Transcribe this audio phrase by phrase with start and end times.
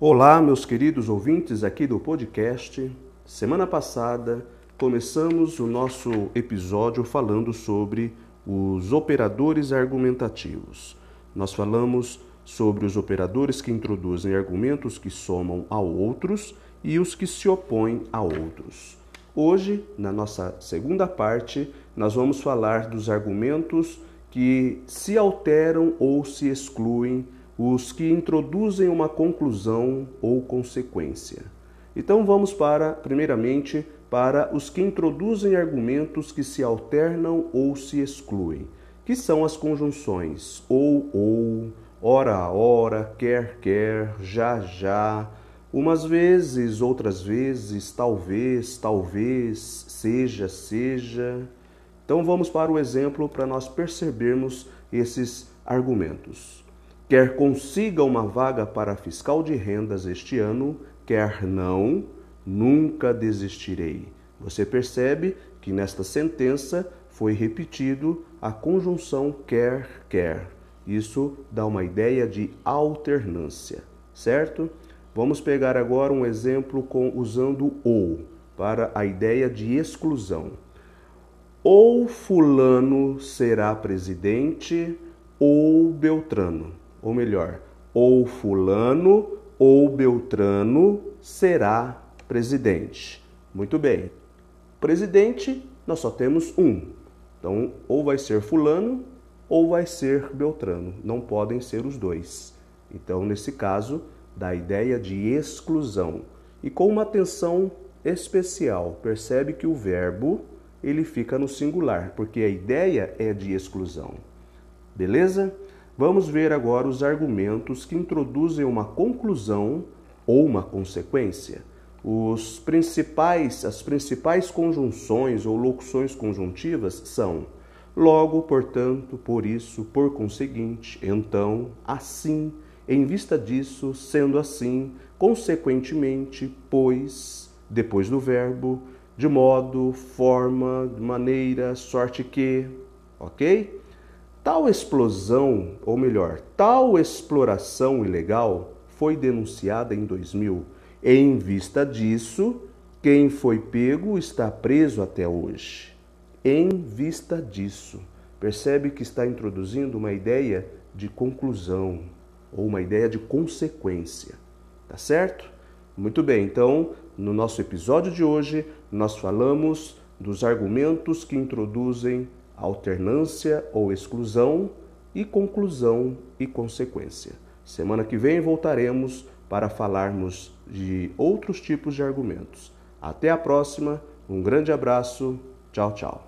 [0.00, 2.88] Olá, meus queridos ouvintes aqui do podcast.
[3.26, 4.46] Semana passada
[4.78, 8.14] começamos o nosso episódio falando sobre
[8.46, 10.96] os operadores argumentativos.
[11.34, 16.54] Nós falamos sobre os operadores que introduzem argumentos que somam a outros
[16.84, 18.96] e os que se opõem a outros.
[19.34, 23.98] Hoje, na nossa segunda parte, nós vamos falar dos argumentos
[24.30, 27.26] que se alteram ou se excluem
[27.58, 31.42] os que introduzem uma conclusão ou consequência.
[31.96, 38.68] Então vamos para, primeiramente, para os que introduzem argumentos que se alternam ou se excluem,
[39.04, 45.28] que são as conjunções ou ou, ora ora, quer quer, já já,
[45.72, 51.42] umas vezes, outras vezes, talvez, talvez, seja, seja.
[52.04, 56.67] Então vamos para o exemplo para nós percebermos esses argumentos.
[57.08, 60.76] Quer consiga uma vaga para fiscal de rendas este ano,
[61.06, 62.04] quer não,
[62.44, 64.08] nunca desistirei.
[64.38, 70.48] Você percebe que nesta sentença foi repetido a conjunção quer, quer.
[70.86, 74.68] Isso dá uma ideia de alternância, certo?
[75.14, 78.20] Vamos pegar agora um exemplo com usando ou
[78.54, 80.50] para a ideia de exclusão.
[81.64, 84.98] Ou fulano será presidente
[85.40, 87.60] ou Beltrano ou melhor,
[87.92, 93.24] ou Fulano ou Beltrano será presidente.
[93.54, 94.10] Muito bem.
[94.80, 96.82] Presidente, nós só temos um.
[97.38, 99.04] Então, ou vai ser Fulano
[99.48, 100.94] ou vai ser Beltrano.
[101.02, 102.54] Não podem ser os dois.
[102.92, 104.02] Então, nesse caso,
[104.36, 106.22] dá a ideia de exclusão.
[106.62, 107.70] E com uma atenção
[108.04, 110.42] especial, percebe que o verbo
[110.82, 114.14] ele fica no singular, porque a ideia é de exclusão.
[114.94, 115.52] Beleza?
[115.98, 119.86] Vamos ver agora os argumentos que introduzem uma conclusão
[120.24, 121.64] ou uma consequência.
[122.04, 127.46] Os principais, as principais conjunções ou locuções conjuntivas são
[127.96, 132.52] logo, portanto, por isso, por conseguinte, então, assim,
[132.86, 138.80] em vista disso, sendo assim, consequentemente, pois, depois do verbo,
[139.16, 142.68] de modo, forma, maneira, sorte que,
[143.18, 143.87] ok?
[144.48, 150.64] Tal explosão, ou melhor, tal exploração ilegal foi denunciada em 2000.
[151.02, 152.62] Em vista disso,
[153.02, 155.94] quem foi pego está preso até hoje.
[156.42, 158.00] Em vista disso,
[158.40, 162.04] percebe que está introduzindo uma ideia de conclusão
[162.50, 164.36] ou uma ideia de consequência.
[164.88, 165.44] Tá certo?
[165.94, 172.26] Muito bem, então, no nosso episódio de hoje, nós falamos dos argumentos que introduzem
[172.60, 174.70] alternância ou exclusão
[175.14, 177.32] e conclusão e consequência.
[177.64, 182.72] Semana que vem voltaremos para falarmos de outros tipos de argumentos.
[183.00, 185.38] Até a próxima, um grande abraço,
[185.72, 186.27] tchau, tchau.